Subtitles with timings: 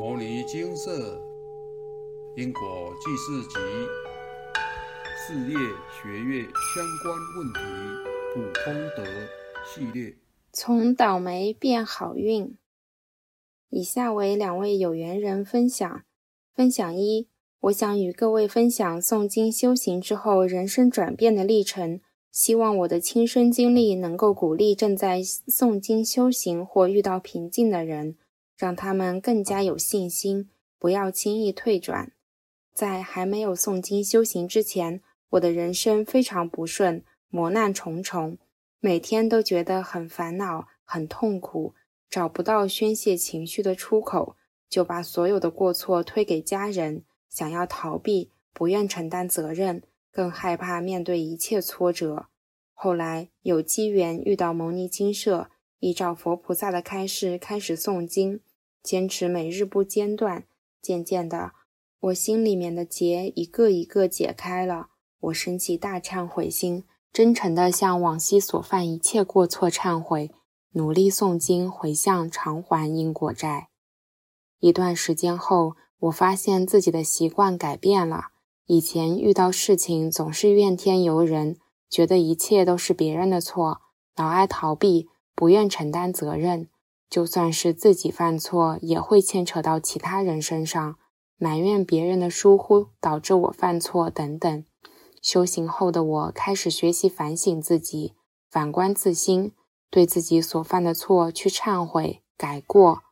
[0.02, 1.20] 《摩尼金色
[2.34, 3.54] 因果记事集》
[5.14, 5.58] 事业
[5.92, 6.42] 学业
[6.74, 7.60] 相关问题
[8.32, 9.04] 普通德
[9.66, 10.16] 系列，
[10.54, 12.56] 从倒霉变好运。
[13.68, 16.02] 以下为两位有缘人分享：
[16.54, 17.28] 分享一，
[17.60, 22.00] 我想与各位分享诵经修行之后人生转变的历程，
[22.32, 28.16] 希望我的亲身经历能够鼓励正在诵经修行或遇到瓶颈的人。
[28.60, 32.12] 让他们更加有信心，不要轻易退转。
[32.74, 35.00] 在还没有诵经修行之前，
[35.30, 38.36] 我的人生非常不顺，磨难重重，
[38.78, 41.72] 每天都觉得很烦恼、很痛苦，
[42.10, 44.36] 找不到宣泄情绪的出口，
[44.68, 52.26] 就把所有的过错推给家人，想要逃避，不愿承担责任，更害怕面对一切挫折。
[52.74, 58.42] 后来有机缘遇到牟尼精舍，依照佛菩萨的开示开始诵经。
[58.82, 60.44] 坚持每日不间断，
[60.80, 61.52] 渐渐的，
[62.00, 64.88] 我心里面的结一个一个解开了。
[65.20, 70.30] 我升起大忏悔心，真诚的向往昔所犯一切过错忏悔，
[70.72, 73.68] 努力诵经回向偿还因果债。
[74.60, 78.28] 一段时间后，我发现自己的习惯改变了。
[78.64, 81.58] 以前遇到事情总是怨天尤人，
[81.90, 83.82] 觉得一切都是别人的错，
[84.16, 86.69] 老爱逃避，不愿承担责任。
[87.10, 90.96] 就算是自己犯错，也会牵扯到其他人身上，
[91.36, 94.64] 埋怨别人的疏忽导致我犯错等等。
[95.20, 98.14] 修行后的我开始学习反省自己，
[98.48, 99.52] 反观自心，
[99.90, 103.02] 对自己所犯的错去忏悔改过，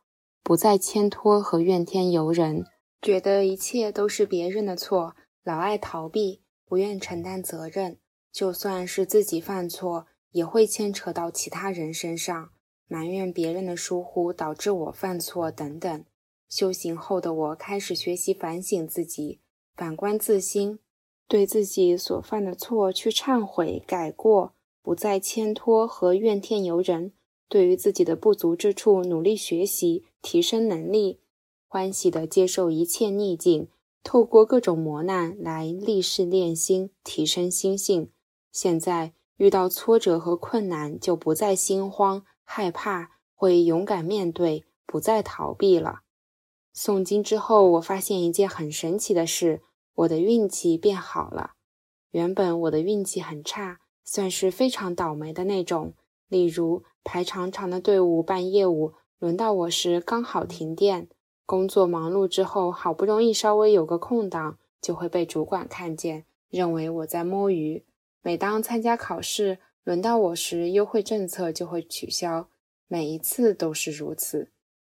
[0.41, 2.65] 不再牵拖和怨天尤人，
[3.01, 7.99] 觉得一切都是别人的错，老爱逃避，不愿承担责任。
[8.31, 12.51] 就算是自己犯错，也会牵扯到其他人身上。
[12.89, 16.03] 埋怨别人的疏忽导致我犯错等等。
[16.49, 19.39] 修行后的我开始学习反省自己，
[19.77, 20.79] 反观自心，
[21.27, 27.13] 对自己所犯的错去忏悔改过，不再牵拖和怨天尤人。
[27.47, 31.19] 对于自己的不足之处，努力学习提升能力，
[31.67, 33.67] 欢喜地接受一切逆境，
[34.03, 38.09] 透过各种磨难来立誓练心，提升心性。
[38.51, 42.25] 现在遇到挫折和困难，就不再心慌。
[42.51, 45.99] 害怕会勇敢面对，不再逃避了。
[46.75, 49.61] 诵经之后，我发现一件很神奇的事：
[49.93, 51.51] 我的运气变好了。
[52.09, 55.93] 原本我的运气很差，算是非常倒霉的那种。
[56.27, 61.07] 例如排长长的队伍办业务，轮到我时刚好停电。
[61.45, 67.85] 工作忙碌之后，好不容易稍微有个空档，就会被主管看见，认为我在摸鱼。
[68.23, 72.47] 每当参加考试，轮到我时，优惠政策就会取消，
[72.87, 74.51] 每一次都是如此。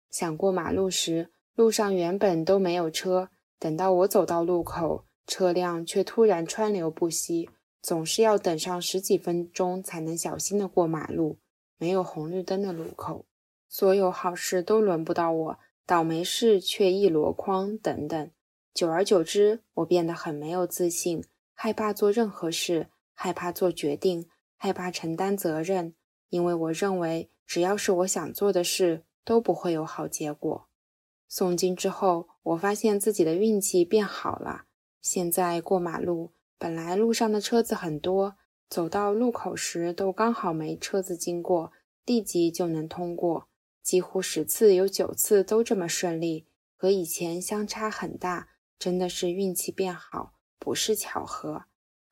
[0.09, 7.49] 想过马路时，路上原本都没有车，等到我走到路口，车辆却突然川流不息，
[7.81, 11.37] 总是要等上十几分钟才能小心的过马路。
[11.77, 13.25] 没有红绿灯的路口，
[13.69, 17.77] 所有好事都轮不到我，倒霉事却一箩筐。
[17.77, 18.29] 等等，
[18.73, 24.27] 久而久之，我变得很没有自信，害怕做任何事，害怕做决定。
[24.63, 25.95] 害怕承担责任，
[26.29, 30.67] 因为我认为只要是我想做的事，都不会有好结果。
[31.27, 34.65] 诵经之后，我发现自己的运气变好了。
[35.01, 38.35] 现在过马路，本来路上的车子很多，
[38.69, 41.71] 走到路口时都刚好没车子经过，
[42.05, 43.47] 立即就能通过。
[43.81, 46.45] 几乎十次有九次都这么顺利，
[46.77, 51.63] 和以前相差很大，真的是运气变好，不是巧合。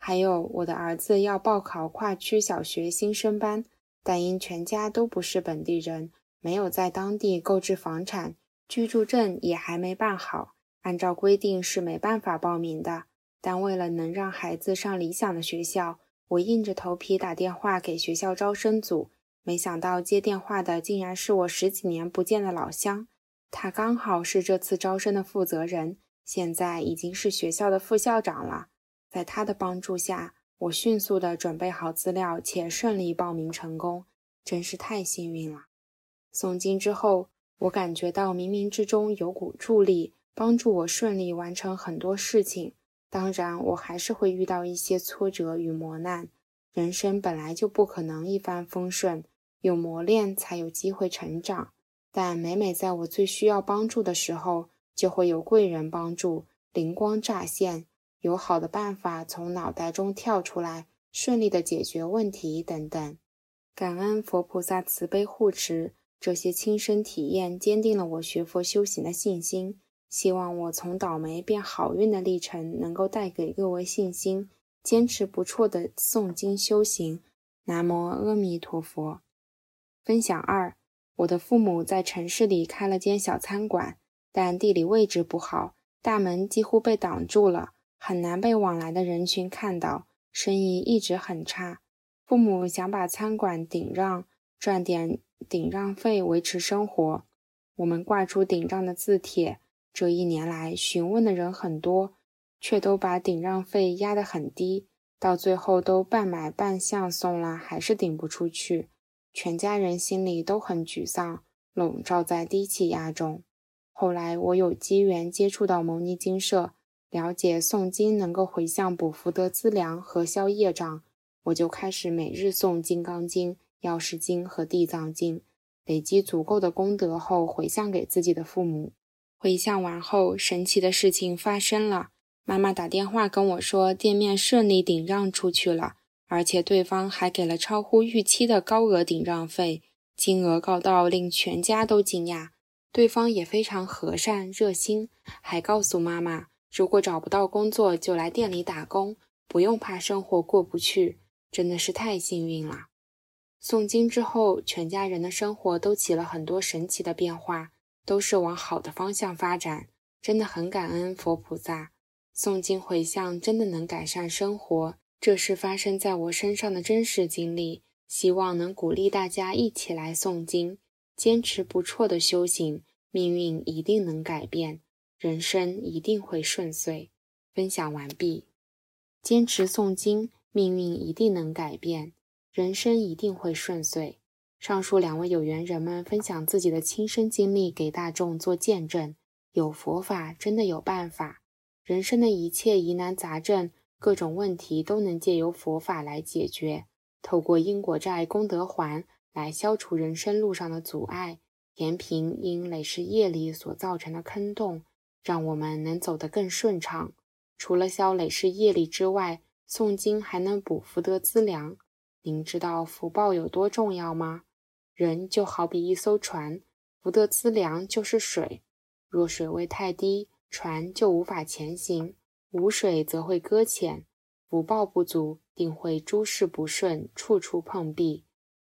[0.01, 3.65] 还有我的儿子要报考跨区小学新生班，
[4.01, 8.35] 但因全家都不是本地人，没有在当地购置房产，
[8.67, 13.03] 居住证也还没办好，按照规定是没办法报名的。
[13.41, 15.99] 但为了能让孩子上理想的学校，
[16.29, 19.09] 我硬着头皮打电话给学校招生组，
[19.43, 23.07] 没想到接电话的竟然是我十几年不见的老乡，
[23.51, 28.67] 他刚好是这次招生的负责人，现在已经是学校的副校长了。
[29.09, 34.05] 在他的帮助下，我迅速地准备好资料，且顺利报名成功，
[34.45, 35.65] 真是太幸运了。
[36.33, 42.73] 诵经之后，我感觉到冥冥之中有股助力，帮助我顺利完成很多事情。
[43.09, 46.29] 当然，我还是会遇到一些挫折与磨难。
[46.71, 49.23] 人生本来就不可能一帆风顺，
[49.61, 51.71] 有磨练才有机会成长。
[52.11, 57.85] 但每每在我最需要帮助的时候，就会有贵人帮助，灵光乍现。
[58.21, 63.17] 有好的办法从脑袋中跳出来，顺利的解决问题等等。
[63.73, 69.79] 感恩佛菩萨慈悲护持，这些亲身体验坚定了我学佛修行的信心。
[70.09, 74.49] 希望我从倒霉变好运的历程能够带给各位信心，
[74.83, 77.21] 坚持不辍的诵经修行。
[77.65, 79.21] 南无阿弥陀佛。
[80.03, 80.75] 分享二：
[81.17, 83.97] 我的父母在城市里开了间小餐馆，
[84.31, 91.81] 但地理位置不好，大门几乎被挡住了，很难被往来的人群看到，生意一直很差。
[92.25, 94.25] 父母想把餐馆顶让，
[94.57, 95.19] 赚点。
[95.47, 97.23] 顶让费维持生活，
[97.77, 99.61] 我们挂出顶让的字帖。
[99.93, 102.17] 这一年来，询问的人很多，
[102.59, 108.89] 却都把顶让费压得很低，到最后都半买半相送了，还是顶不出去。
[109.31, 111.41] 全家人心里都很沮丧，
[111.73, 113.41] 笼罩在低气压中。
[113.93, 116.73] 后来我有机缘接触到牟尼精舍，
[117.09, 121.01] 了解诵经能够回向补福德资粮和消业障，
[121.43, 123.55] 我就开始每日诵《金刚经》。
[123.81, 125.41] 药师经和地藏经
[125.85, 128.91] 累积足够的功德后，回向给自己的父母。
[129.37, 132.09] 回向完后，神奇的事情发生了。
[132.43, 135.93] 妈妈打电话跟我说，店面顺利顶让出去了，
[136.27, 139.81] 而且对方还给了超乎预期的高额顶让费，
[140.17, 142.49] 金额高到令全家都惊讶。
[142.91, 149.15] 对方也非常和善热心，还告诉妈妈，如果找不到工作，就来店里打工，
[149.47, 151.19] 不用怕生活过不去。
[151.51, 152.89] 真的是太幸运了。
[153.61, 157.71] 诵经之后，全家人的生活都起了很多神奇的变化，
[158.05, 159.87] 都是往好的方向发展，
[160.21, 161.91] 真的很感恩佛菩萨。
[162.37, 167.81] 诵经回向真的能改善生活，这是发生在我身上的真实经历。
[168.07, 170.77] 希望能鼓励大家一起来诵经，
[171.15, 174.79] 坚持不辍的修行，命运一定能改变，
[175.19, 177.11] 人生一定会顺遂。
[177.53, 178.45] 分享完毕，
[179.21, 182.13] 坚持诵经，命运一定能改变。
[182.53, 184.19] 人生一定会顺遂。
[184.59, 189.13] 上述两位有缘人们分享自己的亲身经历给大众做见证。
[189.51, 191.41] 有佛法，真的有办法。
[191.83, 196.85] 人生的一切疑难杂症、各种问题都能借由佛法来解决。
[197.21, 201.39] 透过因果债、功德还来消除人生路上的阻碍，
[201.75, 204.83] 填平因累世业力所造成的坑洞，
[205.23, 207.13] 让我们能走得更顺畅。
[207.57, 211.77] 除了消累世业力之外，诵经还能补福德资粮。
[212.21, 214.43] 您知道福报有多重要吗？
[214.93, 216.61] 人就好比一艘船，
[217.01, 218.61] 福德资粮就是水。
[219.07, 222.13] 若水位太低，船就无法前行；
[222.51, 224.05] 无水则会搁浅。
[224.49, 228.23] 福报不足，定会诸事不顺，处处碰壁；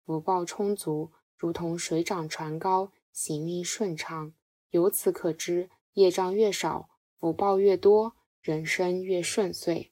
[0.05, 4.33] 福报充足，如同水涨船高，行运顺畅。
[4.71, 5.69] 由此可知，
[5.99, 6.87] 业障越少，
[7.19, 9.91] 福报越多，人生越顺遂。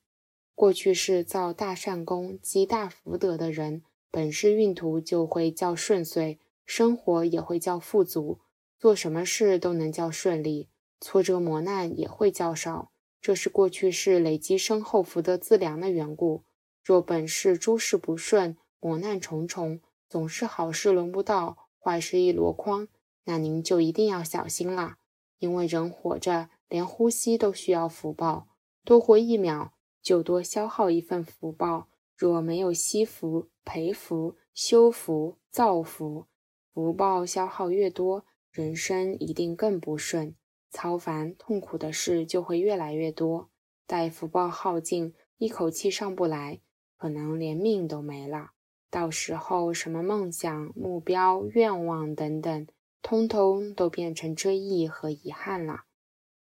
[0.55, 8.39] 过去是造大善功、积大福德的人，本世运途就会较顺遂，生活也会较富足，
[8.79, 10.69] 做什么事都能较顺利，
[11.01, 12.91] 挫折磨难也会较少。
[13.21, 16.45] 这是过去世累积深厚福德资粮的缘故。
[16.81, 22.87] 若本世诸事不顺，磨难重重，总是好事轮不到，坏事一箩筐，
[23.25, 24.95] 那您就一定要小心了。
[25.39, 28.47] 因为人活着，连呼吸都需要福报，
[28.83, 29.73] 多活一秒。
[29.99, 36.27] 就多消耗一份福报，若没有惜福、培福、修福、造福，
[36.73, 40.33] 福报消耗越多，人生一定更不顺，
[40.69, 43.49] 操烦痛苦的事就会越来越多。
[43.85, 46.61] 待福报耗尽，一口气上不来，
[46.97, 48.51] 可能连命都没了。
[48.89, 52.67] 到时候，什么梦想、目标、愿望等等，
[53.09, 55.85] 通通都变成追忆和遗憾了。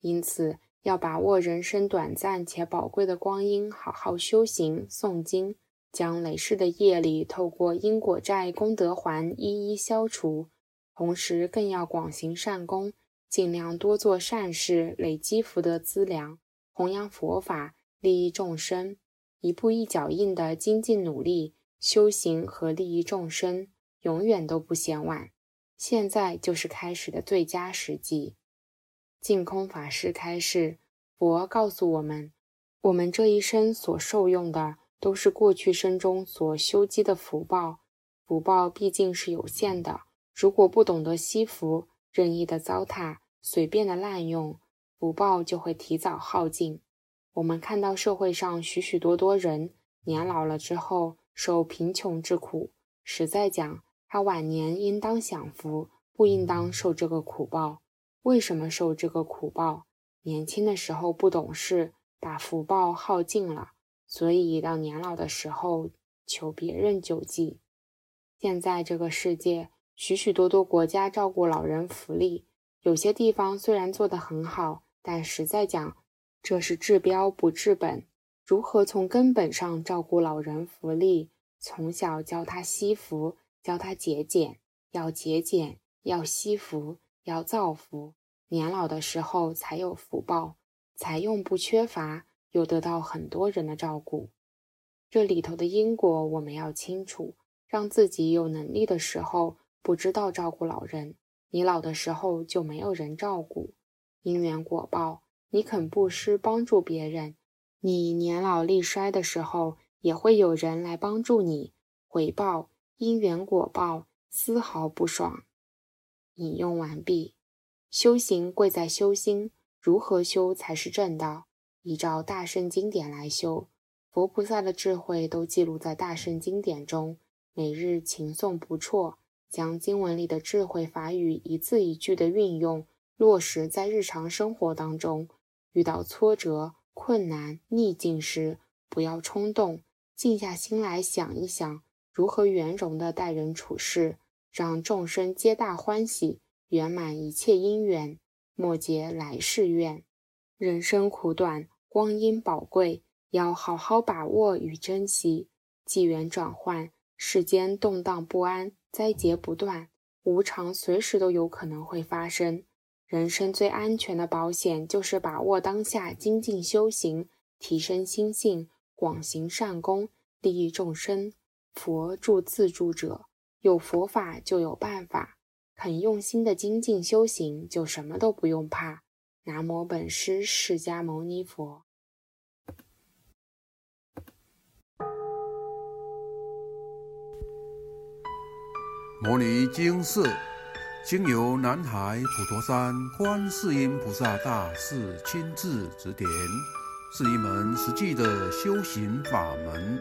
[0.01, 0.59] 因此。
[0.83, 5.55] 要把握人生短暂且宝贵的光阴，好好修行诵经，
[5.93, 10.49] 将累世的业力透过因果债、功德还一一消除。
[10.95, 12.95] 同时，更要广行善功，
[13.29, 16.39] 尽量多做善事，累积福德资粮，
[16.73, 18.97] 弘扬佛法，利益众生。
[19.41, 23.69] 一步一脚印的精进努力修行和利益众生，
[24.01, 25.29] 永远都不嫌晚。
[25.81, 28.37] 现在就是开始的最佳时机。
[29.19, 30.77] 净空法师开示：
[31.17, 32.35] 佛告诉我们，
[32.83, 37.79] 我们这一生所受用的，都是过去生中所修积的福报。
[38.27, 40.03] 福报毕竟是有限的，
[40.35, 44.61] 如果不懂得惜福，任意的糟蹋，随便的滥用，
[44.99, 46.83] 福报就会提早耗尽。
[47.33, 49.73] 我们看到社会上许许多多人
[50.05, 52.71] 年老了之后受贫穷之苦，
[53.03, 57.81] 实在讲，他晚年应当享福，不应当受这个苦报。
[58.23, 59.87] 为什么受这个苦报？
[60.23, 63.71] 年轻的时候不懂事，把福报耗尽了，
[64.09, 65.91] 所以到年老的时候
[66.27, 67.61] 求别人救济。
[68.37, 72.49] 现在这个世界，许许多多国家照顾老人福利，
[72.81, 75.97] 有些地方虽然做得很好，但实在讲，
[76.43, 78.05] 这是治标不治本。
[78.45, 81.31] 如何从根本上照顾老人福利？
[81.61, 88.15] 从小教他惜福，教他节俭，要节俭，要惜福，要造福，
[88.49, 90.57] 年老的时候才有福报，
[90.95, 94.31] 财用不缺乏，又得到很多人的照顾。
[95.11, 97.37] 这里头的因果我们要清楚，
[97.67, 101.17] 让自己有能力的时候不知道照顾老人，
[101.51, 103.75] 你老的时候就没有人照顾。
[104.23, 107.37] 因缘果报，你肯布施帮助别人，
[107.81, 109.77] 你年老力衰的时候。
[110.03, 111.75] 也会有人来帮助你，
[112.07, 112.70] 回报
[113.01, 115.45] 因缘果报丝毫不爽。
[116.35, 117.35] 引用完毕。
[117.91, 121.47] 修行贵在修心，如何修才是正道？
[121.81, 123.69] 依照大圣经典来修，
[124.11, 127.17] 佛菩萨的智慧都记录在大圣经典中，
[127.55, 129.17] 每日勤诵不辍，
[129.49, 135.27] 将经文里的智慧法语一字一句的运用落实在日常生活当中。
[135.73, 138.59] 遇到挫折、困难、逆境时，
[138.91, 139.81] 不要冲动。
[140.15, 141.83] 静下心来想一想，
[142.21, 144.19] 如何圆融的待人处事，
[144.53, 148.19] 让众生皆大欢喜，圆满一切因缘，
[148.55, 150.05] 莫结来世怨。
[150.59, 155.49] 人生苦短，光阴宝贵，要好好把握与珍惜。
[155.87, 159.89] 纪元转换，世间动荡不安，灾劫不断，
[160.25, 162.63] 无常随时都有可能会发生。
[163.07, 168.69] 人生最安全的保险，就是把握当下，精进修行，提升心性。
[168.95, 170.11] 广行善功，
[170.43, 171.33] 利益众生。
[171.75, 173.27] 佛助自助者，
[173.61, 175.37] 有佛法就有办法。
[175.77, 179.03] 肯用心的精进修行，就什么都不用怕。
[179.45, 181.85] 南无本师释迦牟尼佛。
[189.23, 190.27] 摩尼经寺，
[191.07, 196.29] 经由南海普陀山观世音菩萨大士亲自指点。
[197.13, 200.01] 是一门实际的修行法门，